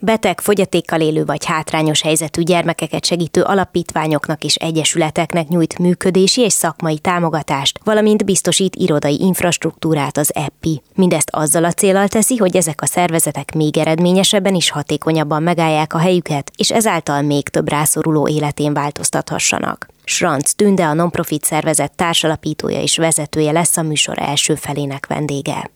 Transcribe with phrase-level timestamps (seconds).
[0.00, 6.98] Beteg, fogyatékkal élő vagy hátrányos helyzetű gyermekeket segítő alapítványoknak és egyesületeknek nyújt működési és szakmai
[6.98, 10.82] támogatást, valamint biztosít irodai infrastruktúrát az EPPI.
[10.94, 15.98] Mindezt azzal a célral teszi, hogy ezek a szervezetek még eredményesebben és hatékonyabban megállják a
[15.98, 19.88] helyüket, és ezáltal még több rászoruló életén változtathassanak.
[20.04, 25.70] Schranz Tünde, a nonprofit szervezet társalapítója és vezetője lesz a műsor első felének vendége.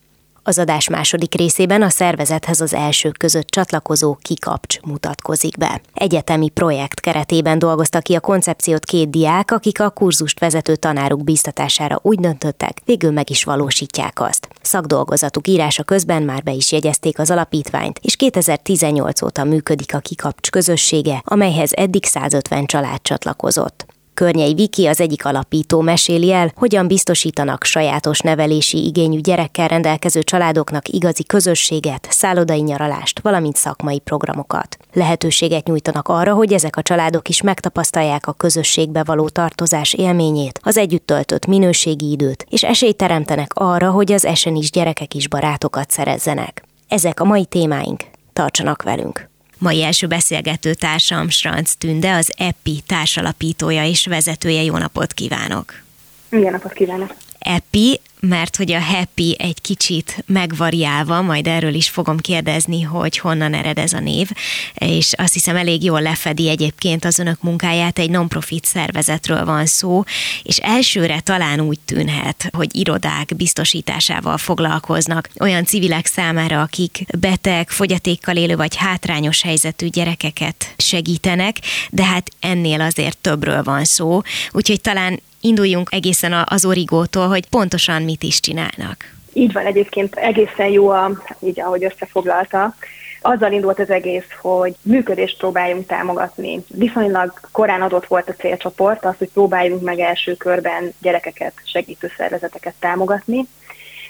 [0.44, 5.80] Az adás második részében a szervezethez az elsők között csatlakozó kikapcs mutatkozik be.
[5.94, 11.98] Egyetemi projekt keretében dolgozta ki a koncepciót két diák, akik a kurzust vezető tanáruk bíztatására
[12.02, 14.48] úgy döntöttek, végül meg is valósítják azt.
[14.62, 20.50] Szakdolgozatuk írása közben már be is jegyezték az alapítványt, és 2018 óta működik a kikapcs
[20.50, 23.91] közössége, amelyhez eddig 150 család csatlakozott.
[24.14, 30.88] Környei Viki az egyik alapító meséli el, hogyan biztosítanak sajátos nevelési igényű gyerekkel rendelkező családoknak
[30.88, 34.76] igazi közösséget, szállodai nyaralást, valamint szakmai programokat.
[34.92, 40.76] Lehetőséget nyújtanak arra, hogy ezek a családok is megtapasztalják a közösségbe való tartozás élményét, az
[40.76, 45.90] együtt töltött minőségi időt, és esélyt teremtenek arra, hogy az esen is gyerekek is barátokat
[45.90, 46.64] szerezzenek.
[46.88, 48.04] Ezek a mai témáink.
[48.32, 49.31] Tartsanak velünk!
[49.62, 54.62] Mai első beszélgető társam Stranc Tünde, az EPI társalapítója és vezetője.
[54.62, 55.82] Jó napot kívánok!
[56.30, 57.14] Jó napot kívánok!
[57.38, 63.54] EPI mert hogy a happy egy kicsit megvariálva, majd erről is fogom kérdezni, hogy honnan
[63.54, 64.30] ered ez a név,
[64.74, 70.02] és azt hiszem elég jól lefedi egyébként az önök munkáját, egy non-profit szervezetről van szó,
[70.42, 75.28] és elsőre talán úgy tűnhet, hogy irodák biztosításával foglalkoznak.
[75.40, 81.56] Olyan civilek számára, akik beteg, fogyatékkal élő vagy hátrányos helyzetű gyerekeket segítenek,
[81.90, 84.20] de hát ennél azért többről van szó,
[84.52, 88.96] úgyhogy talán induljunk egészen az origótól, hogy pontosan mit is csinálnak.
[89.32, 91.10] Így van egyébként egészen jó, a,
[91.40, 92.74] így ahogy összefoglalta.
[93.20, 96.64] Azzal indult az egész, hogy működést próbáljunk támogatni.
[96.68, 102.74] Viszonylag korán adott volt a célcsoport, az, hogy próbáljunk meg első körben gyerekeket, segítő szervezeteket
[102.78, 103.46] támogatni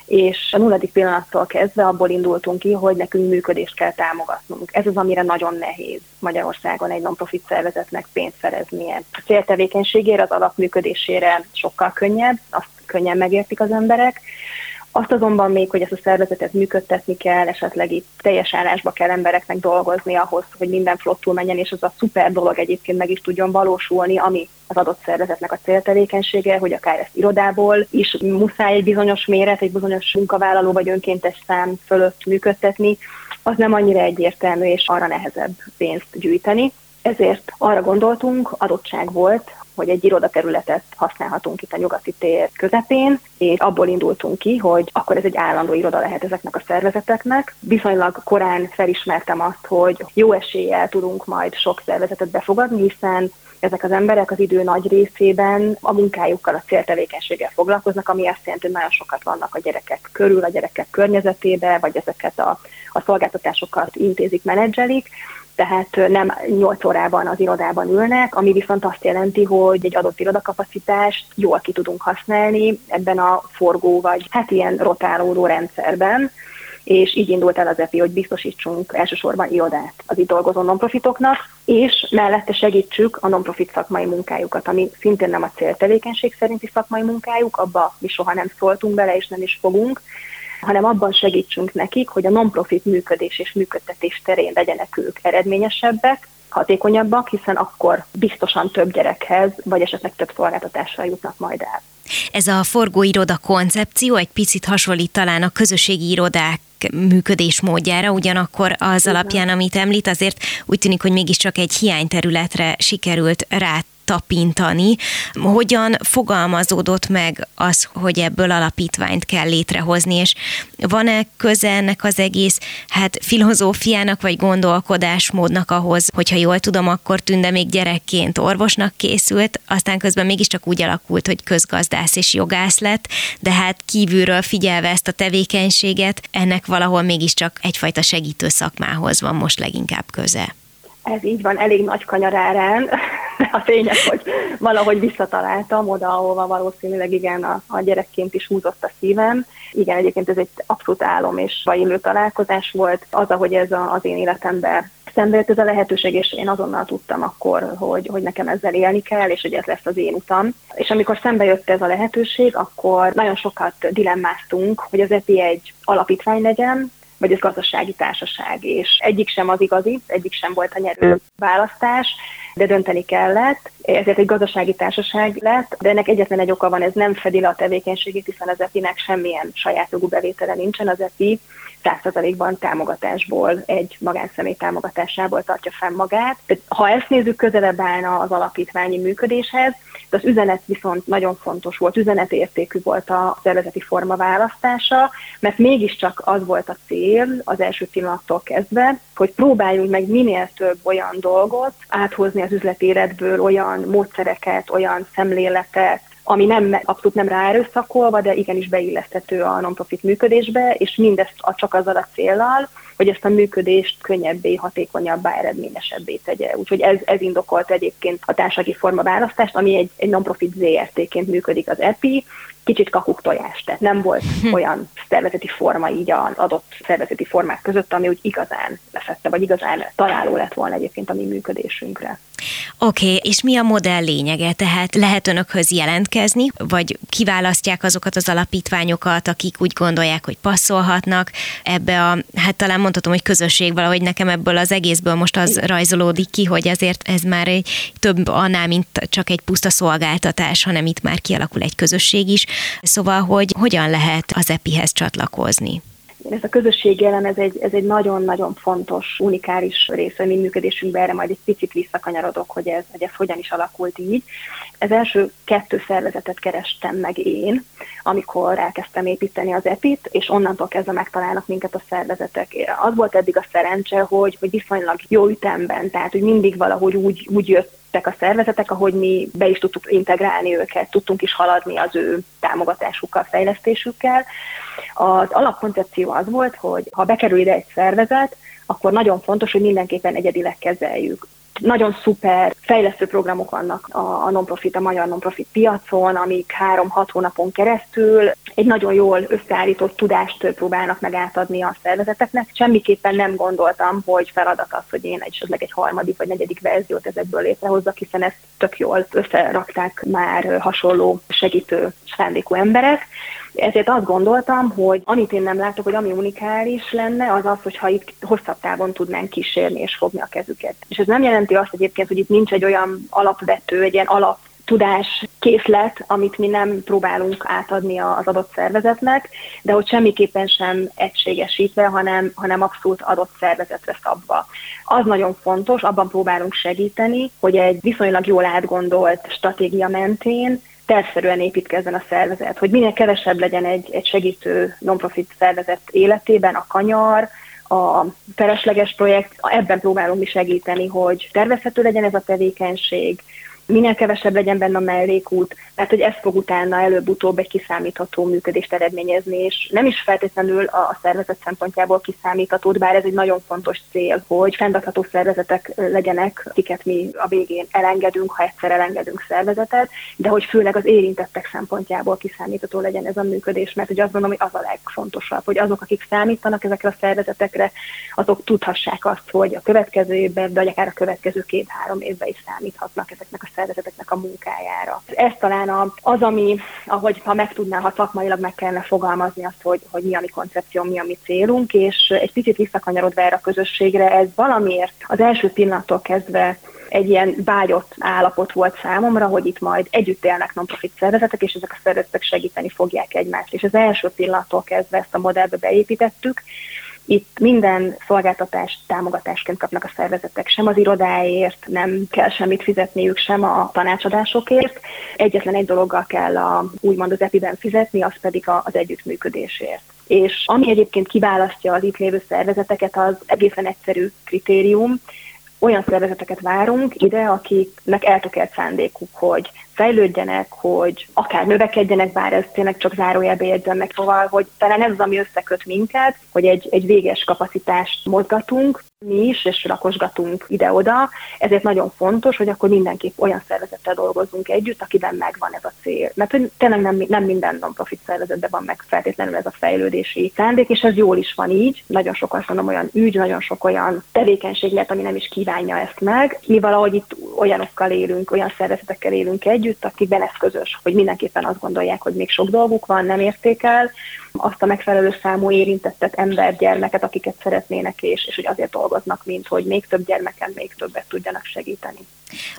[0.07, 4.71] és a nulladik pillanattól kezdve abból indultunk ki, hogy nekünk működést kell támogatnunk.
[4.73, 9.03] Ez az, amire nagyon nehéz Magyarországon egy non-profit szervezetnek pénzt szereznie.
[9.13, 14.21] A céltevékenységére, az alapműködésére sokkal könnyebb, azt könnyen megértik az emberek,
[14.93, 19.57] azt azonban még, hogy ezt a szervezetet működtetni kell, esetleg itt teljes állásba kell embereknek
[19.57, 23.51] dolgozni ahhoz, hogy minden flottul menjen, és az a szuper dolog egyébként meg is tudjon
[23.51, 29.27] valósulni, ami az adott szervezetnek a céltevékenysége, hogy akár ezt irodából is muszáj egy bizonyos
[29.27, 32.99] méret, egy bizonyos munkavállaló vagy önkéntes szám fölött működtetni,
[33.43, 36.73] az nem annyira egyértelmű, és arra nehezebb pénzt gyűjteni.
[37.03, 43.59] Ezért arra gondoltunk, adottság volt, hogy egy irodaterületet használhatunk itt a nyugati tér közepén, és
[43.59, 47.55] abból indultunk ki, hogy akkor ez egy állandó iroda lehet ezeknek a szervezeteknek.
[47.61, 53.33] Viszonylag korán felismertem azt, hogy jó eséllyel tudunk majd sok szervezetet befogadni, hiszen
[53.63, 58.67] ezek az emberek az idő nagy részében a munkájukkal, a céltevékenységgel foglalkoznak, ami azt jelenti,
[58.67, 62.61] hogy nagyon sokat vannak a gyerekek körül, a gyerekek környezetébe, vagy ezeket a,
[62.93, 65.09] a szolgáltatásokat intézik, menedzselik,
[65.63, 71.27] tehát nem 8 órában az irodában ülnek, ami viszont azt jelenti, hogy egy adott irodakapacitást
[71.35, 76.31] jól ki tudunk használni ebben a forgó vagy hát ilyen rotálódó rendszerben,
[76.85, 82.09] és így indult el az EPI, hogy biztosítsunk elsősorban irodát az itt dolgozó nonprofitoknak, és
[82.11, 87.95] mellette segítsük a nonprofit szakmai munkájukat, ami szintén nem a céltevékenység szerinti szakmai munkájuk, abba
[87.99, 90.01] mi soha nem szóltunk bele, és nem is fogunk,
[90.63, 97.29] hanem abban segítsünk nekik, hogy a non-profit működés és működtetés terén legyenek ők eredményesebbek, hatékonyabbak,
[97.29, 101.83] hiszen akkor biztosan több gyerekhez, vagy esetleg több szolgáltatással jutnak majd el.
[102.33, 106.61] Ez a forgóiroda koncepció egy picit hasonlít talán a közösségi irodák
[106.93, 110.37] működésmódjára, ugyanakkor az alapján, amit említ, azért
[110.67, 113.79] úgy tűnik, hogy mégiscsak egy hiányterületre sikerült rá
[114.13, 114.97] rátapintani.
[115.33, 120.35] Hogyan fogalmazódott meg az, hogy ebből alapítványt kell létrehozni, és
[120.77, 127.51] van-e köze ennek az egész hát filozófiának vagy gondolkodásmódnak ahhoz, hogyha jól tudom, akkor Tünde
[127.51, 133.09] még gyerekként orvosnak készült, aztán közben mégiscsak úgy alakult, hogy közgazdász és jogász lett,
[133.41, 139.59] de hát kívülről figyelve ezt a tevékenységet, ennek valahol mégiscsak egyfajta segítő szakmához van most
[139.59, 140.55] leginkább köze.
[141.03, 142.89] Ez így van, elég nagy kanyarárán.
[143.59, 144.23] A tényleg, hogy
[144.59, 149.47] valahogy visszataláltam oda, ahova valószínűleg igen, a, a gyerekként is húzott a szívem.
[149.73, 153.07] Igen, egyébként ez egy abszolút álom és vajillő találkozás volt.
[153.11, 157.23] Az, ahogy ez a, az én életemben szembe ez a lehetőség, és én azonnal tudtam
[157.23, 160.49] akkor, hogy, hogy nekem ezzel élni kell, és hogy ez lesz az én utam.
[160.75, 165.73] És amikor szembe jött ez a lehetőség, akkor nagyon sokat dilemmáztunk, hogy az EPI egy
[165.85, 170.81] alapítvány legyen, vagy ez gazdasági társaság, és egyik sem az igazi, egyik sem volt a
[170.81, 172.09] nyerő választás,
[172.55, 176.93] de dönteni kellett, ezért egy gazdasági társaság lett, de ennek egyetlen egy oka van, ez
[176.93, 181.41] nem fedi le a tevékenységét, hiszen az EPI-nek semmilyen saját jogú bevétele nincsen, az EPI
[181.85, 186.37] 100%-ban támogatásból, egy magánszemély támogatásából tartja fenn magát.
[186.69, 189.73] Ha ezt nézzük, közelebb állna az alapítványi működéshez,
[190.13, 195.11] de az üzenet viszont nagyon fontos volt, üzenetértékű volt a szervezeti forma választása,
[195.41, 200.79] mert mégiscsak az volt a cél az első pillanattól kezdve, hogy próbáljunk meg minél több
[200.83, 208.21] olyan dolgot áthozni az üzleti életből, olyan módszereket, olyan szemléletet, ami nem, abszolút nem ráerőszakolva,
[208.21, 213.29] de igenis beilleszthető a non-profit működésbe, és mindezt csak azzal a célral, hogy ezt a
[213.29, 216.57] működést könnyebbé, hatékonyabbá, eredményesebbé tegye.
[216.57, 221.69] Úgyhogy ez, ez indokolt egyébként a társasági forma választást, ami egy, egy non-profit ZRT-ként működik
[221.69, 222.25] az EPI,
[222.65, 224.53] kicsit kakuk tojás, tehát nem volt hm.
[224.53, 229.85] olyan szervezeti forma így az adott szervezeti formák között, ami úgy igazán lefette, vagy igazán
[229.95, 232.19] találó lett volna egyébként a mi működésünkre.
[232.79, 234.53] Oké, okay, és mi a modell lényege?
[234.53, 241.31] Tehát lehet önökhöz jelentkezni, vagy kiválasztják azokat az alapítványokat, akik úgy gondolják, hogy passzolhatnak
[241.63, 246.31] ebbe a, hát talán mondhatom, hogy közösség valahogy nekem ebből az egészből most az rajzolódik
[246.31, 251.01] ki, hogy azért ez már egy több annál, mint csak egy puszta szolgáltatás, hanem itt
[251.01, 252.47] már kialakul egy közösség is.
[252.83, 255.83] Szóval, hogy hogyan lehet az EPI-hez csatlakozni?
[256.31, 261.03] Ez a közösségi elem, ez egy, ez egy nagyon-nagyon fontos, unikális része a mi működésünkben,
[261.03, 264.23] erre majd egy picit visszakanyarodok, hogy ez, hogy ez hogyan is alakult így.
[264.79, 267.65] Ez első kettő szervezetet kerestem meg én,
[268.03, 272.55] amikor elkezdtem építeni az EPIT, és onnantól kezdve megtalálnak minket a szervezetek.
[272.83, 277.29] Az volt eddig a szerencse, hogy, hogy viszonylag jó ütemben, tehát hogy mindig valahogy úgy,
[277.31, 281.97] úgy jött a szervezetek, ahogy mi be is tudtuk integrálni őket, tudtunk is haladni az
[281.97, 284.25] ő támogatásukkal, fejlesztésükkel.
[284.95, 290.15] Az alapkoncepció az volt, hogy ha bekerül ide egy szervezet, akkor nagyon fontos, hogy mindenképpen
[290.15, 291.27] egyedileg kezeljük
[291.63, 298.31] nagyon szuper fejlesztő programok vannak a, non-profit, a magyar non-profit piacon, amik három-hat hónapon keresztül
[298.55, 302.49] egy nagyon jól összeállított tudást próbálnak meg átadni a szervezeteknek.
[302.53, 307.43] Semmiképpen nem gondoltam, hogy feladat az, hogy én esetleg egy harmadik vagy negyedik verziót ezekből
[307.43, 313.07] létrehozzak, hiszen ezt tök jól összerakták már hasonló segítő szándékú emberek.
[313.55, 317.89] Ezért azt gondoltam, hogy amit én nem látok, hogy ami unikális lenne, az az, hogyha
[317.89, 320.75] itt hosszabb távon tudnánk kísérni és fogni a kezüket.
[320.89, 324.39] És ez nem jelenti azt egyébként, hogy itt nincs egy olyan alapvető, egy ilyen alap
[324.65, 329.29] tudás készlet, amit mi nem próbálunk átadni az adott szervezetnek,
[329.63, 334.47] de hogy semmiképpen sem egységesítve, hanem, hanem abszolút adott szervezetre szabva.
[334.85, 341.95] Az nagyon fontos, abban próbálunk segíteni, hogy egy viszonylag jól átgondolt stratégia mentén tervszerűen építkezzen
[341.95, 347.29] a szervezet, hogy minél kevesebb legyen egy, egy segítő non-profit szervezet életében a kanyar,
[347.69, 353.23] a felesleges projekt, ebben próbálunk mi segíteni, hogy tervezhető legyen ez a tevékenység,
[353.73, 358.73] minél kevesebb legyen benne a mellékút, mert hogy ez fog utána előbb-utóbb egy kiszámítható működést
[358.73, 364.25] eredményezni, és nem is feltétlenül a szervezet szempontjából kiszámítható, bár ez egy nagyon fontos cél,
[364.27, 370.45] hogy fenntartható szervezetek legyenek, akiket mi a végén elengedünk, ha egyszer elengedünk szervezetet, de hogy
[370.45, 374.61] főleg az érintettek szempontjából kiszámítható legyen ez a működés, mert hogy azt gondolom, hogy az
[374.61, 377.73] a legfontosabb, hogy azok, akik számítanak ezekre a szervezetekre,
[378.15, 383.11] azok tudhassák azt, hogy a következő évben, vagy akár a következő két-három évben is számíthatnak
[383.11, 383.62] ezeknek a szervezeteknek
[384.07, 385.03] a munkájára.
[385.07, 389.81] Ez talán az, ami, ahogy ha meg tudná, ha szakmailag meg kellene fogalmazni azt, hogy,
[389.91, 393.41] hogy mi a mi koncepció, mi a mi célunk, és egy picit visszakanyarodva erre a
[393.41, 396.59] közösségre, ez valamiért az első pillanattól kezdve
[396.93, 401.73] egy ilyen vágyott állapot volt számomra, hogy itt majd együtt élnek non-profit szervezetek, és ezek
[401.73, 403.55] a szervezetek segíteni fogják egymást.
[403.55, 406.43] És az első pillanattól kezdve ezt a modellbe beépítettük,
[407.05, 413.45] Itt minden szolgáltatást támogatásként kapnak a szervezetek, sem az irodáért, nem kell semmit fizetniük, sem
[413.45, 414.81] a tanácsadásokért.
[415.17, 419.83] Egyetlen egy dologgal kell a, úgymond az epiben fizetni, az pedig az együttműködésért.
[420.07, 425.01] És ami egyébként kiválasztja az itt lévő szervezeteket, az egészen egyszerű kritérium,
[425.59, 432.77] olyan szervezeteket várunk ide, akiknek eltökelt szándékuk, hogy fejlődjenek, hogy akár növekedjenek, bár ez tényleg
[432.77, 436.87] csak zárójelbe jegyzem meg, szóval, hogy talán ez az, ami összeköt minket, hogy egy, egy
[436.87, 443.43] véges kapacitást mozgatunk, mi is, és rakosgatunk ide-oda, ezért nagyon fontos, hogy akkor mindenképp olyan
[443.49, 446.11] szervezettel dolgozunk együtt, akiben megvan ez a cél.
[446.15, 450.69] Mert hogy tényleg nem, nem minden non-profit szervezetben van meg feltétlenül ez a fejlődési szándék,
[450.69, 451.83] és ez jól is van így.
[451.87, 455.79] Nagyon sok azt mondom, olyan ügy, nagyon sok olyan tevékenység lehet, ami nem is kívánja
[455.79, 456.39] ezt meg.
[456.47, 461.61] Mi valahogy itt olyanokkal élünk, olyan szervezetekkel élünk együtt, akikben ez közös, hogy mindenképpen azt
[461.61, 463.91] gondolják, hogy még sok dolguk van, nem értékel,
[464.33, 469.47] azt a megfelelő számú érintettet, ember, gyermeket, akiket szeretnének, és, és hogy azért dolgoznak, mint
[469.47, 471.99] hogy még több gyermeken még többet tudjanak segíteni.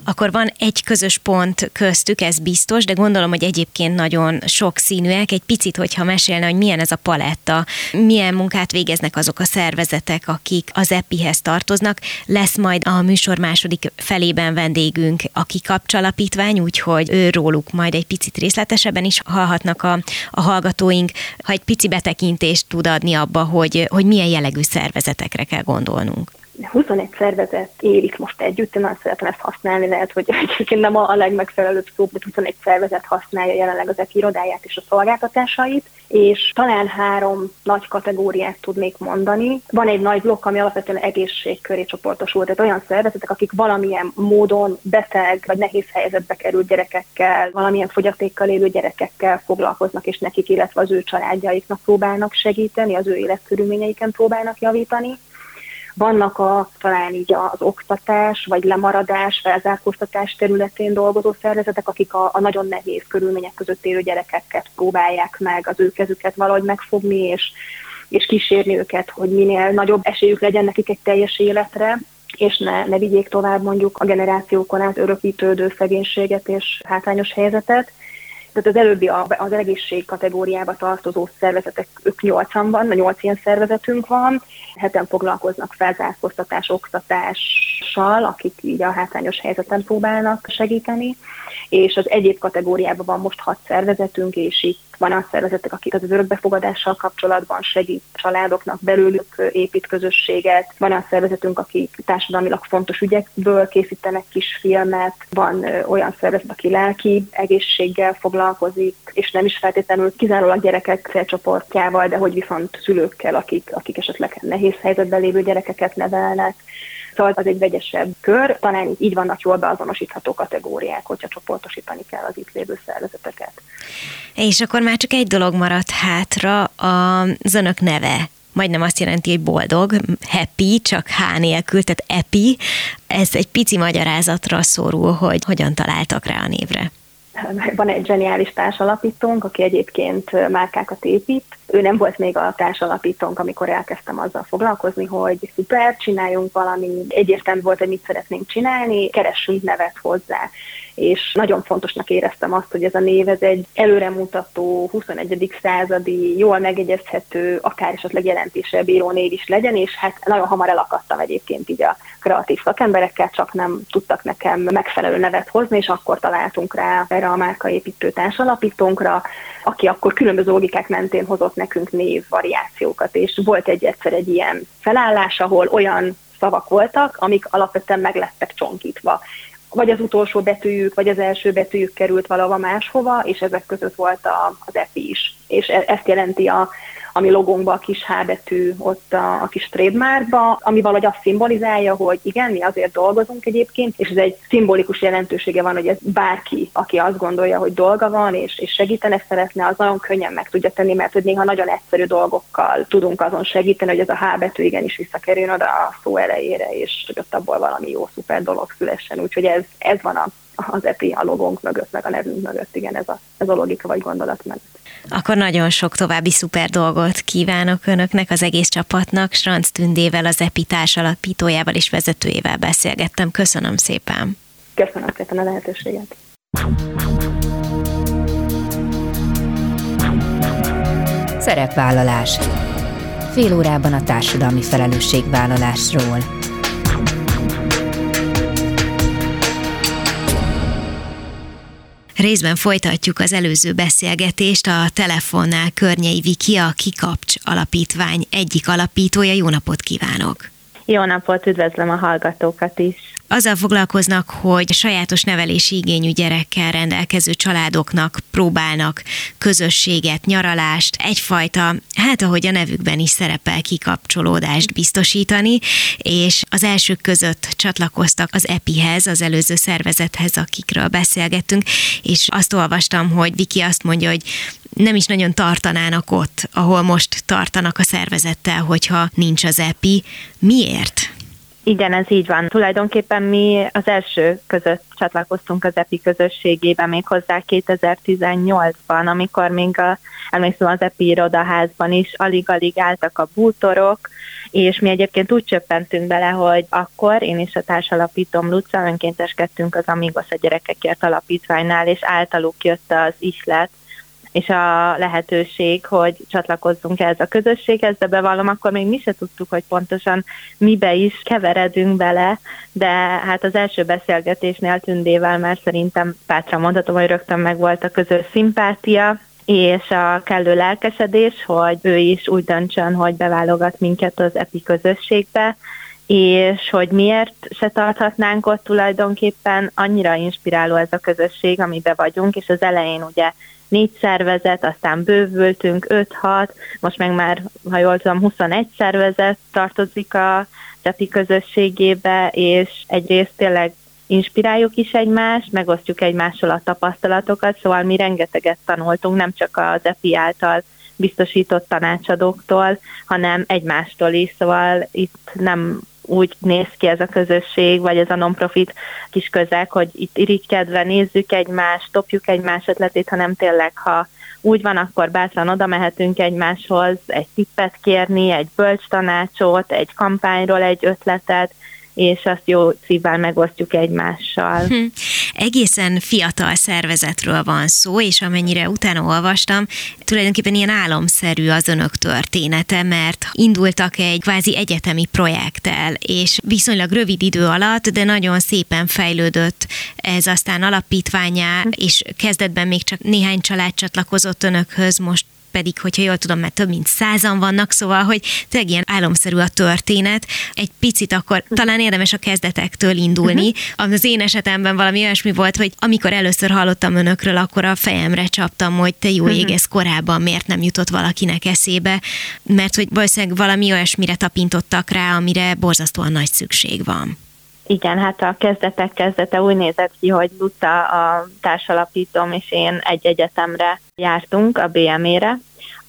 [0.05, 5.31] Akkor van egy közös pont köztük, ez biztos, de gondolom, hogy egyébként nagyon sok színűek.
[5.31, 10.27] Egy picit, hogyha mesélne, hogy milyen ez a paletta, milyen munkát végeznek azok a szervezetek,
[10.27, 11.99] akik az EPI-hez tartoznak.
[12.25, 19.03] Lesz majd a műsor második felében vendégünk, aki kapcsalapítvány, úgyhogy róluk majd egy picit részletesebben
[19.03, 19.99] is hallhatnak a,
[20.31, 21.11] a hallgatóink.
[21.43, 26.31] Ha egy pici betekintést tud adni abba, hogy, hogy milyen jellegű szervezetekre kell gondolnunk.
[26.71, 31.15] 21 szervezet élik most együtt, én nagyon szeretem ezt használni, lehet, hogy egyébként nem a
[31.15, 36.87] legmegfelelőbb szó, de 21 szervezet használja jelenleg az EPI irodáját és a szolgáltatásait, és talán
[36.87, 39.61] három nagy kategóriát tudnék mondani.
[39.69, 41.85] Van egy nagy blokk, ami alapvetően egészség köré
[42.31, 48.69] tehát olyan szervezetek, akik valamilyen módon beteg vagy nehéz helyzetbe került gyerekekkel, valamilyen fogyatékkal élő
[48.69, 55.17] gyerekekkel foglalkoznak, és nekik, illetve az ő családjaiknak próbálnak segíteni, az ő életkörülményeiken próbálnak javítani.
[55.93, 62.39] Vannak a, talán így az oktatás, vagy lemaradás, felzárkóztatás területén dolgozó szervezetek, akik a, a
[62.39, 67.51] nagyon nehéz körülmények között élő gyerekeket próbálják meg, az ő kezüket valahogy megfogni, és,
[68.09, 71.99] és kísérni őket, hogy minél nagyobb esélyük legyen nekik egy teljes életre,
[72.37, 77.91] és ne, ne vigyék tovább mondjuk a generációkon át örökítődő szegénységet és hátrányos helyzetet.
[78.53, 79.07] Tehát az előbbi
[79.37, 84.41] az egészség kategóriába tartozó szervezetek, ők nyolcan van, nyolc ilyen szervezetünk van,
[84.75, 86.69] heten foglalkoznak felzárkóztatás,
[87.95, 91.17] oktatással, akik így a hátrányos helyzeten próbálnak segíteni,
[91.69, 96.03] és az egyéb kategóriában van most hat szervezetünk, és itt van a szervezetek, akik az
[96.03, 100.73] örökbefogadással kapcsolatban segít családoknak, belőlük épít közösséget.
[100.77, 105.15] Van a szervezetünk, akik társadalmilag fontos ügyekből készítenek kis filmet.
[105.29, 112.17] Van olyan szervezet, aki lelki egészséggel foglalkozik, és nem is feltétlenül kizárólag gyerekek célcsoportjával, de
[112.17, 116.55] hogy viszont szülőkkel, akik, akik esetleg nehéz helyzetben lévő gyerekeket nevelnek.
[117.15, 122.37] Szóval az egy vegyesebb kör, talán így, vannak jól beazonosítható kategóriák, hogyha csoportosítani kell az
[122.37, 123.51] itt lévő szervezeteket.
[124.35, 129.39] És akkor már csak egy dolog maradt hátra, az önök neve majdnem azt jelenti, hogy
[129.39, 129.95] boldog,
[130.27, 132.57] happy, csak H nélkül, tehát epi.
[133.07, 136.91] Ez egy pici magyarázatra szorul, hogy hogyan találtak rá a névre
[137.75, 141.45] van egy zseniális társalapítónk, aki egyébként márkákat épít.
[141.67, 147.61] Ő nem volt még a társalapítónk, amikor elkezdtem azzal foglalkozni, hogy szuper, csináljunk valami, egyértelmű
[147.61, 150.49] volt, hogy mit szeretnénk csinálni, keressünk nevet hozzá
[150.95, 155.55] és nagyon fontosnak éreztem azt, hogy ez a név ez egy előremutató, 21.
[155.61, 161.19] századi, jól megegyezhető, akár esetleg jelentéssel bíró név is legyen, és hát nagyon hamar elakadtam
[161.19, 166.75] egyébként így a kreatív szakemberekkel, csak nem tudtak nekem megfelelő nevet hozni, és akkor találtunk
[166.75, 169.21] rá erre a márkaépítő társalapítónkra,
[169.63, 175.39] aki akkor különböző logikák mentén hozott nekünk névvariációkat, és volt egy egyszer egy ilyen felállás,
[175.39, 179.21] ahol olyan szavak voltak, amik alapvetően meg lettek csonkítva
[179.73, 184.25] vagy az utolsó betűjük, vagy az első betűjük került valahova máshova, és ezek között volt
[184.25, 185.35] a, az EPI is.
[185.47, 186.69] És e, ezt jelenti a,
[187.13, 191.95] ami logónkban a kis H betű ott a, a kis trademarkba, ami valahogy azt szimbolizálja,
[191.95, 196.69] hogy igen, mi azért dolgozunk egyébként, és ez egy szimbolikus jelentősége van, hogy ez bárki,
[196.73, 200.69] aki azt gondolja, hogy dolga van, és, és segítene szeretne, az nagyon könnyen meg tudja
[200.69, 204.63] tenni, mert hogy néha nagyon egyszerű dolgokkal tudunk azon segíteni, hogy ez a H betű
[204.63, 209.19] igenis visszakerüljön oda a szó elejére, és hogy ott abból valami jó, szuper dolog szülessen.
[209.19, 212.95] Úgyhogy ez, ez van a, az EPI a logónk mögött, meg a nevünk mögött, igen,
[212.95, 214.79] ez a, ez a logika vagy gondolat mögött.
[215.09, 219.33] Akkor nagyon sok további szuper dolgot kívánok Önöknek, az egész csapatnak.
[219.33, 223.31] Sranc Tündével, az EPI társ alapítójával és vezetőjével beszélgettem.
[223.31, 224.37] Köszönöm szépen.
[224.73, 226.15] Köszönöm szépen a lehetőséget.
[231.39, 232.37] Szerepvállalás
[233.33, 236.17] Fél órában a társadalmi felelősségvállalásról.
[242.15, 249.33] Részben folytatjuk az előző beszélgetést a telefonnál Környei Viki, a Kikapcs Alapítvány egyik alapítója.
[249.33, 250.52] Jó napot kívánok!
[250.85, 253.13] Jó napot, üdvözlöm a hallgatókat is!
[253.33, 259.03] azzal foglalkoznak, hogy sajátos nevelési igényű gyerekkel rendelkező családoknak próbálnak
[259.37, 265.59] közösséget, nyaralást, egyfajta, hát ahogy a nevükben is szerepel, kikapcsolódást biztosítani,
[265.97, 271.63] és az elsők között csatlakoztak az EPI-hez, az előző szervezethez, akikről beszélgettünk,
[272.03, 274.21] és azt olvastam, hogy Viki azt mondja, hogy
[274.73, 280.03] nem is nagyon tartanának ott, ahol most tartanak a szervezettel, hogyha nincs az EPI.
[280.39, 280.99] Miért?
[281.65, 282.47] Igen, ez így van.
[282.47, 289.97] Tulajdonképpen mi az első között csatlakoztunk az EPI közösségébe, még hozzá 2018-ban, amikor még a,
[290.29, 293.99] emlékszem az EPI irodaházban is alig-alig álltak a bútorok,
[294.51, 299.85] és mi egyébként úgy csöppentünk bele, hogy akkor én és a társalapítom Luca önkénteskedtünk az
[299.85, 303.69] Amigos a gyerekekért alapítványnál, és általuk jött az ihlet,
[304.33, 309.49] és a lehetőség, hogy csatlakozzunk ehhez a közösséghez, de bevallom, akkor még mi se tudtuk,
[309.49, 310.25] hogy pontosan
[310.57, 312.39] mibe is keveredünk bele,
[312.71, 312.87] de
[313.25, 318.25] hát az első beszélgetésnél Tündével már szerintem bátran mondhatom, hogy rögtön meg volt a közös
[318.31, 324.63] szimpátia, és a kellő lelkesedés, hogy ő is úgy döntsön, hogy beválogat minket az EPI
[324.63, 325.57] közösségbe,
[326.05, 332.49] és hogy miért se tarthatnánk ott tulajdonképpen, annyira inspiráló ez a közösség, amiben vagyunk, és
[332.49, 333.31] az elején ugye
[333.73, 336.49] négy szervezet, aztán bővültünk 5-6,
[336.79, 340.47] most meg már, ha jól tudom, 21 szervezet tartozik a
[340.81, 343.73] CEPI közösségébe, és egyrészt tényleg
[344.07, 350.15] inspiráljuk is egymást, megosztjuk egymással a tapasztalatokat, szóval mi rengeteget tanultunk, nem csak az EPI
[350.15, 350.63] által
[350.95, 357.97] biztosított tanácsadóktól, hanem egymástól is, szóval itt nem úgy néz ki ez a közösség, vagy
[357.97, 358.73] ez a non-profit
[359.09, 364.07] kis közeg, hogy itt irigykedve nézzük egymást, topjuk egymás ötletét, hanem tényleg, ha
[364.41, 370.61] úgy van, akkor bátran oda mehetünk egymáshoz egy tippet kérni, egy bölcs tanácsot, egy kampányról
[370.61, 371.53] egy ötletet,
[371.93, 374.65] és azt jó szívvel megosztjuk egymással.
[374.65, 374.85] Hm.
[375.33, 379.67] Egészen fiatal szervezetről van szó, és amennyire utána olvastam,
[379.99, 387.21] tulajdonképpen ilyen álomszerű az önök története, mert indultak egy kvázi egyetemi projekttel, és viszonylag rövid
[387.21, 393.73] idő alatt, de nagyon szépen fejlődött ez aztán alapítványá, és kezdetben még csak néhány család
[393.73, 398.69] csatlakozott önökhöz, most pedig, hogyha jól tudom, mert több mint százan vannak, szóval, hogy tényleg
[398.69, 400.27] ilyen álomszerű a történet.
[400.53, 403.47] Egy picit akkor talán érdemes a kezdetektől indulni.
[403.77, 403.93] Uh-huh.
[403.93, 408.77] Az én esetemben valami olyasmi volt, hogy amikor először hallottam önökről, akkor a fejemre csaptam,
[408.77, 412.01] hogy te jó ég, ez korábban miért nem jutott valakinek eszébe,
[412.43, 417.17] mert hogy valószínűleg valami olyasmire tapintottak rá, amire borzasztóan nagy szükség van.
[417.67, 423.05] Igen, hát a kezdetek kezdete úgy nézett ki, hogy Luca a társalapítom és én egy
[423.05, 425.37] egyetemre jártunk, a BME-re,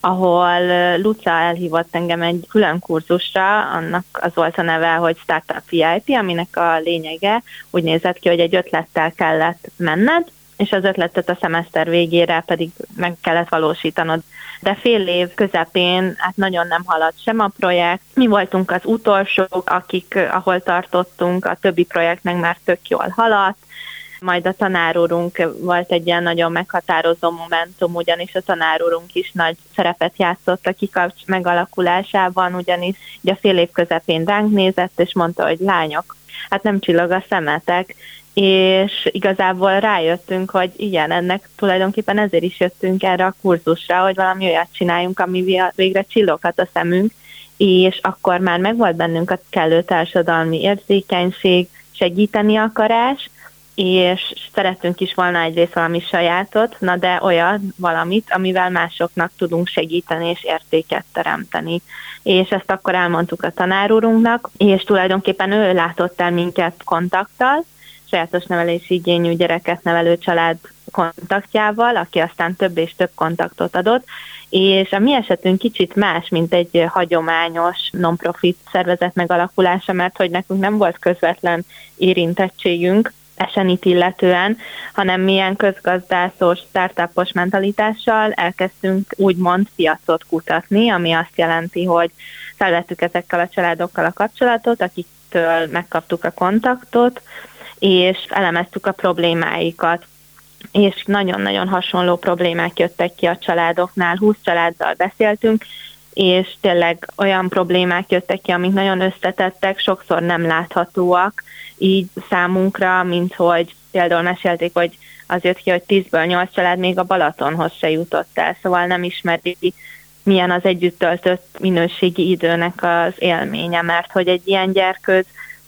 [0.01, 6.17] ahol Luca elhívott engem egy külön kurzusra, annak az volt a neve, hogy Startup VIP,
[6.19, 11.39] aminek a lényege úgy nézett ki, hogy egy ötlettel kellett menned, és az ötletet a
[11.41, 14.21] szemeszter végére pedig meg kellett valósítanod.
[14.61, 18.03] De fél év közepén hát nagyon nem haladt sem a projekt.
[18.15, 23.59] Mi voltunk az utolsók, akik, ahol tartottunk, a többi projektnek már tök jól haladt,
[24.21, 30.13] majd a tanárúrunk volt egy ilyen nagyon meghatározó momentum, ugyanis a tanárúrunk is nagy szerepet
[30.17, 35.59] játszott a kikapcs megalakulásában, ugyanis ugye a fél év közepén ránk nézett, és mondta, hogy
[35.61, 36.17] lányok,
[36.51, 37.95] hát nem csillog a szemetek,
[38.35, 44.47] és igazából rájöttünk, hogy igen, ennek tulajdonképpen ezért is jöttünk erre a kurzusra, hogy valami
[44.47, 47.13] olyat csináljunk, ami végre csilloghat a szemünk,
[47.57, 53.31] és akkor már megvolt bennünk a kellő társadalmi érzékenység, segíteni akarás,
[53.75, 60.29] és szeretünk is volna egyrészt valami sajátot, na de olyan valamit, amivel másoknak tudunk segíteni
[60.29, 61.81] és értéket teremteni.
[62.23, 67.65] És ezt akkor elmondtuk a tanárúrunknak, és tulajdonképpen ő látott el minket kontakttal,
[68.11, 70.57] sajátos nevelési igényű gyereket nevelő család
[70.91, 74.05] kontaktjával, aki aztán több és több kontaktot adott,
[74.49, 80.61] és a mi esetünk kicsit más, mint egy hagyományos non-profit szervezet megalakulása, mert hogy nekünk
[80.61, 81.65] nem volt közvetlen
[81.97, 84.59] érintettségünk, esenit illetően,
[84.93, 92.11] hanem milyen közgazdászos, startupos mentalitással elkezdtünk úgymond piacot kutatni, ami azt jelenti, hogy
[92.57, 97.23] felvettük ezekkel a családokkal a kapcsolatot, akiktől megkaptuk a kontaktot,
[97.79, 100.07] és elemeztük a problémáikat
[100.73, 104.17] és nagyon-nagyon hasonló problémák jöttek ki a családoknál.
[104.17, 105.65] 20 családdal beszéltünk,
[106.13, 111.43] és tényleg olyan problémák jöttek ki, amik nagyon összetettek, sokszor nem láthatóak
[111.79, 116.99] így számunkra, mint hogy például mesélték, hogy az jött ki, hogy 10-ből 8 család még
[116.99, 119.57] a Balatonhoz se jutott el, szóval nem ismeri
[120.23, 125.25] milyen az együtt töltött minőségi időnek az élménye, mert hogy egy ilyen gyerköz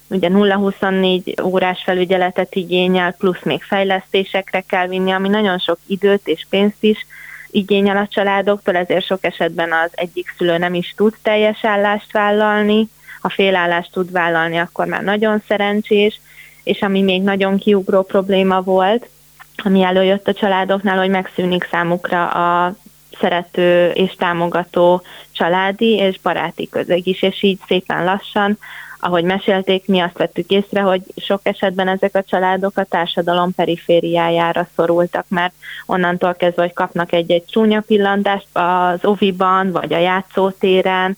[0.09, 6.45] ugye 0-24 órás felügyeletet igényel, plusz még fejlesztésekre kell vinni, ami nagyon sok időt és
[6.49, 7.05] pénzt is
[7.51, 12.87] igényel a családoktól, ezért sok esetben az egyik szülő nem is tud teljes állást vállalni,
[13.21, 16.19] ha félállást tud vállalni, akkor már nagyon szerencsés,
[16.63, 19.09] és ami még nagyon kiugró probléma volt,
[19.63, 22.75] ami előjött a családoknál, hogy megszűnik számukra a
[23.19, 28.57] szerető és támogató családi és baráti közeg is, és így szépen lassan,
[28.99, 34.67] ahogy mesélték, mi azt vettük észre, hogy sok esetben ezek a családok a társadalom perifériájára
[34.75, 35.53] szorultak, mert
[35.85, 41.17] onnantól kezdve, hogy kapnak egy-egy csúnya pillantást az oviban, vagy a játszótéren,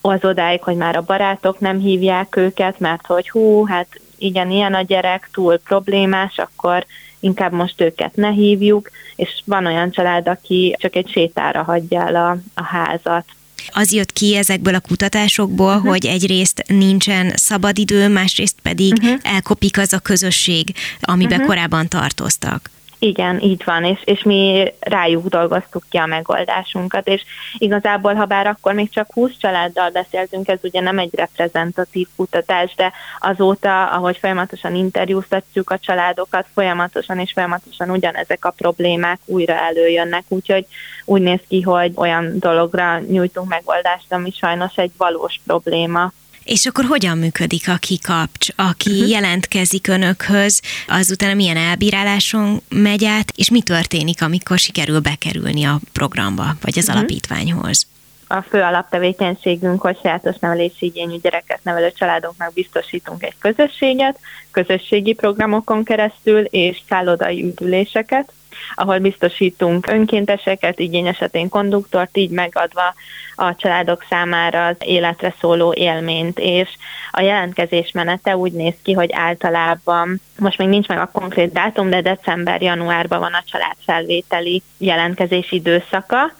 [0.00, 3.86] az odáig, hogy már a barátok nem hívják őket, mert hogy hú, hát
[4.18, 6.86] igen, ilyen a gyerek, túl problémás, akkor
[7.20, 12.14] inkább most őket ne hívjuk, és van olyan család, aki csak egy sétára hagyja el
[12.14, 13.24] a, a házat.
[13.72, 15.90] Az jött ki ezekből a kutatásokból, uh-huh.
[15.90, 19.20] hogy egyrészt nincsen szabadidő, másrészt pedig uh-huh.
[19.22, 21.46] elkopik az a közösség, amiben uh-huh.
[21.46, 22.70] korábban tartoztak.
[22.98, 27.22] Igen, így van, és, és mi rájuk dolgoztuk ki a megoldásunkat, és
[27.58, 32.74] igazából, ha bár akkor még csak 20 családdal beszéltünk, ez ugye nem egy reprezentatív kutatás,
[32.74, 40.24] de azóta, ahogy folyamatosan interjúztatjuk a családokat, folyamatosan és folyamatosan ugyanezek a problémák újra előjönnek,
[40.28, 40.66] úgyhogy
[41.04, 46.12] úgy néz ki, hogy olyan dologra nyújtunk megoldást, ami sajnos egy valós probléma.
[46.44, 49.08] És akkor hogyan működik a kikapcs, aki uh-huh.
[49.08, 56.56] jelentkezik önökhöz, azután milyen elbíráláson megy át, és mi történik, amikor sikerül bekerülni a programba,
[56.60, 56.98] vagy az uh-huh.
[56.98, 57.86] alapítványhoz?
[58.28, 64.18] a fő alaptevékenységünk, hogy sajátos nevelési igényű gyereket nevelő családoknak biztosítunk egy közösséget,
[64.50, 68.32] közösségi programokon keresztül és szállodai üdüléseket,
[68.74, 72.94] ahol biztosítunk önkénteseket, igény esetén konduktort, így megadva
[73.34, 76.68] a családok számára az életre szóló élményt, és
[77.10, 81.90] a jelentkezés menete úgy néz ki, hogy általában, most még nincs meg a konkrét dátum,
[81.90, 86.32] de december-januárban van a családfelvételi jelentkezés időszaka,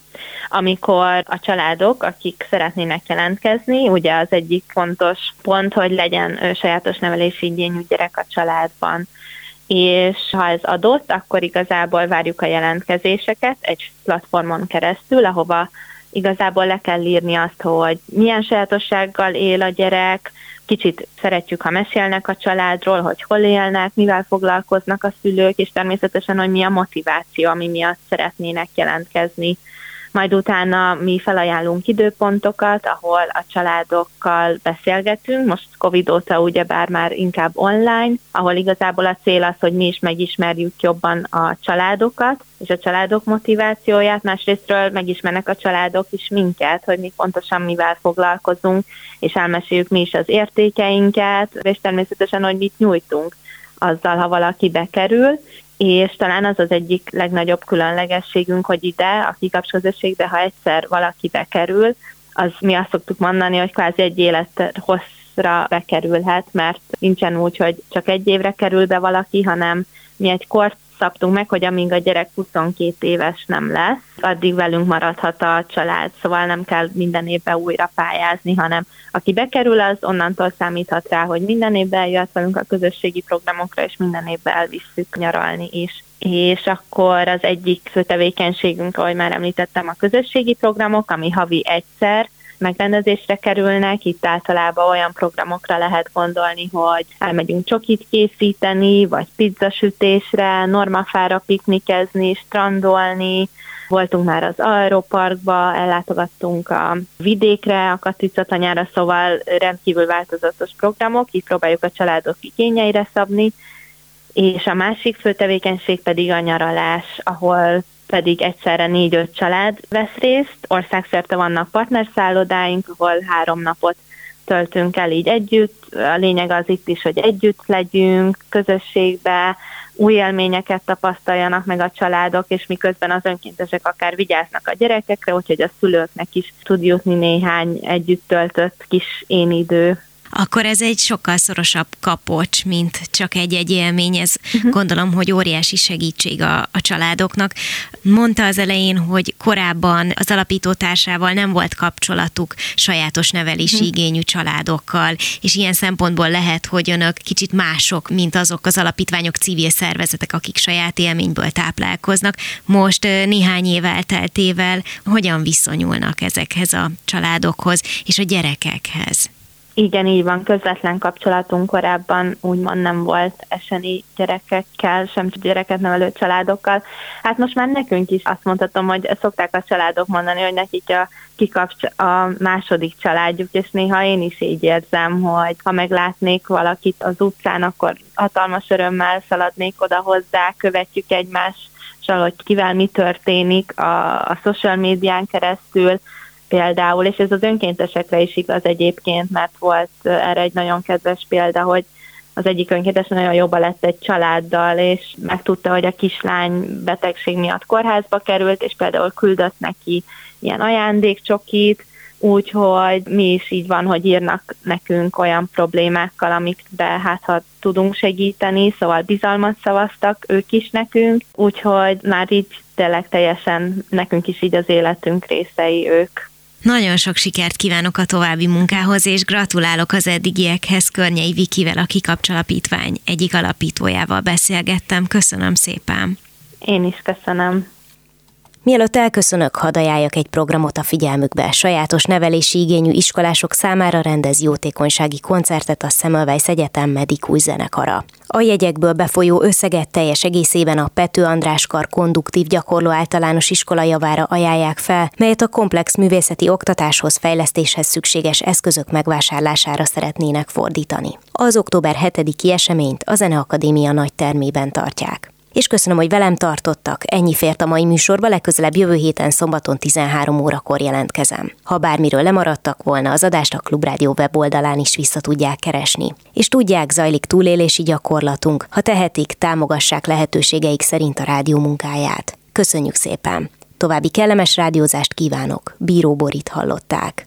[0.48, 7.46] amikor a családok, akik szeretnének jelentkezni, ugye az egyik fontos pont, hogy legyen sajátos nevelési
[7.46, 9.08] igényű gyerek a családban
[9.66, 15.70] és ha ez adott, akkor igazából várjuk a jelentkezéseket egy platformon keresztül, ahova
[16.10, 20.32] igazából le kell írni azt, hogy milyen sajátossággal él a gyerek,
[20.66, 26.38] kicsit szeretjük, ha mesélnek a családról, hogy hol élnek, mivel foglalkoznak a szülők, és természetesen,
[26.38, 29.56] hogy mi a motiváció, ami miatt szeretnének jelentkezni
[30.14, 37.50] majd utána mi felajánlunk időpontokat, ahol a családokkal beszélgetünk, most Covid óta ugyebár már inkább
[37.54, 42.78] online, ahol igazából a cél az, hogy mi is megismerjük jobban a családokat, és a
[42.78, 48.84] családok motivációját, másrésztről megismernek a családok is minket, hogy mi pontosan mivel foglalkozunk,
[49.18, 53.36] és elmeséljük mi is az értékeinket, és természetesen, hogy mit nyújtunk
[53.78, 55.40] azzal, ha valaki bekerül,
[55.76, 61.28] és talán az az egyik legnagyobb különlegességünk, hogy ide, a kikaps közösségbe, ha egyszer valaki
[61.28, 61.94] bekerül,
[62.32, 67.82] az mi azt szoktuk mondani, hogy kvázi egy élet hosszra bekerülhet, mert nincsen úgy, hogy
[67.88, 71.98] csak egy évre kerül be valaki, hanem mi egy kort szabtunk meg, hogy amíg a
[71.98, 77.54] gyerek 22 éves nem lesz, addig velünk maradhat a család, szóval nem kell minden évben
[77.54, 82.64] újra pályázni, hanem aki bekerül, az onnantól számíthat rá, hogy minden évben eljött velünk a
[82.68, 86.04] közösségi programokra, és minden évben elvisszük nyaralni is.
[86.18, 92.28] És akkor az egyik fő tevékenységünk, ahogy már említettem, a közösségi programok, ami havi egyszer
[92.58, 94.04] megrendezésre kerülnek.
[94.04, 103.48] Itt általában olyan programokra lehet gondolni, hogy elmegyünk csokit készíteni, vagy pizzasütésre, normafára piknikezni, strandolni,
[103.88, 111.84] Voltunk már az Aeroparkba, ellátogattunk a vidékre, a Katicatanyára, szóval rendkívül változatos programok, így próbáljuk
[111.84, 113.52] a családok igényeire szabni,
[114.32, 117.82] és a másik fő tevékenység pedig a nyaralás, ahol
[118.14, 120.56] pedig egyszerre négy-öt család vesz részt.
[120.68, 123.96] Országszerte vannak partnerszállodáink, ahol három napot
[124.44, 125.94] töltünk el így együtt.
[125.94, 129.56] A lényeg az itt is, hogy együtt legyünk, közösségbe,
[129.94, 135.62] új élményeket tapasztaljanak meg a családok, és miközben az önkéntesek akár vigyáznak a gyerekekre, úgyhogy
[135.62, 140.02] a szülőknek is tud jutni néhány együtt töltött kis én idő
[140.36, 144.16] akkor ez egy sokkal szorosabb kapocs, mint csak egy-egy élmény.
[144.16, 144.70] Ez uh-huh.
[144.70, 147.54] gondolom, hogy óriási segítség a, a családoknak.
[148.02, 153.88] Mondta az elején, hogy korábban az alapító társával nem volt kapcsolatuk sajátos nevelési uh-huh.
[153.88, 159.70] igényű családokkal, és ilyen szempontból lehet, hogy önök kicsit mások, mint azok az alapítványok, civil
[159.70, 162.36] szervezetek, akik saját élményből táplálkoznak.
[162.64, 169.30] Most néhány év elteltével hogyan viszonyulnak ezekhez a családokhoz és a gyerekekhez?
[169.76, 176.82] Igen, így van, közvetlen kapcsolatunk korábban úgymond nem volt eseni gyerekekkel, sem gyereket nevelő családokkal.
[177.22, 181.08] Hát most már nekünk is azt mondhatom, hogy szokták a családok mondani, hogy nekik a
[181.36, 187.20] kikapcs a második családjuk, és néha én is így érzem, hogy ha meglátnék valakit az
[187.20, 194.38] utcán, akkor hatalmas örömmel szaladnék oda hozzá, követjük egymással, hogy kivel mi történik a, a
[194.42, 196.00] social médián keresztül,
[196.54, 201.62] például, és ez az önkéntesekre is igaz egyébként, mert volt erre egy nagyon kedves példa,
[201.62, 201.84] hogy
[202.34, 207.66] az egyik önkéntes nagyon jobban lett egy családdal, és megtudta, hogy a kislány betegség miatt
[207.66, 210.02] kórházba került, és például küldött neki
[210.38, 211.84] ilyen ajándékcsokit,
[212.18, 218.74] úgyhogy mi is így van, hogy írnak nekünk olyan problémákkal, amikbe hát ha tudunk segíteni,
[218.78, 224.68] szóval bizalmat szavaztak ők is nekünk, úgyhogy már így tényleg teljesen nekünk is így az
[224.68, 226.32] életünk részei ők.
[226.64, 233.00] Nagyon sok sikert kívánok a további munkához, és gratulálok az eddigiekhez Környei Vikivel, a Kikapcsalapítvány
[233.04, 235.06] egyik alapítójával beszélgettem.
[235.06, 236.18] Köszönöm szépen!
[236.58, 237.66] Én is köszönöm.
[238.64, 241.50] Mielőtt elköszönök, hadd ajánljak egy programot a figyelmükbe.
[241.50, 248.04] Sajátos nevelési igényű iskolások számára rendez jótékonysági koncertet a Semmelweis Egyetem Medikúj zenekara.
[248.26, 254.22] A jegyekből befolyó összeget teljes egészében a Pető András Kar konduktív gyakorló általános iskola javára
[254.22, 261.18] ajánlják fel, melyet a komplex művészeti oktatáshoz, fejlesztéshez szükséges eszközök megvásárlására szeretnének fordítani.
[261.32, 267.02] Az október 7-i eseményt a Zeneakadémia nagy termében tartják és köszönöm, hogy velem tartottak.
[267.06, 271.52] Ennyi fért a mai műsorba, legközelebb jövő héten szombaton 13 órakor jelentkezem.
[271.62, 276.14] Ha bármiről lemaradtak volna, az adást a Klubrádió weboldalán is vissza tudják keresni.
[276.32, 278.66] És tudják, zajlik túlélési gyakorlatunk.
[278.70, 282.38] Ha tehetik, támogassák lehetőségeik szerint a rádió munkáját.
[282.52, 283.50] Köszönjük szépen!
[283.76, 285.74] További kellemes rádiózást kívánok.
[285.78, 287.26] Bíró Borit hallották.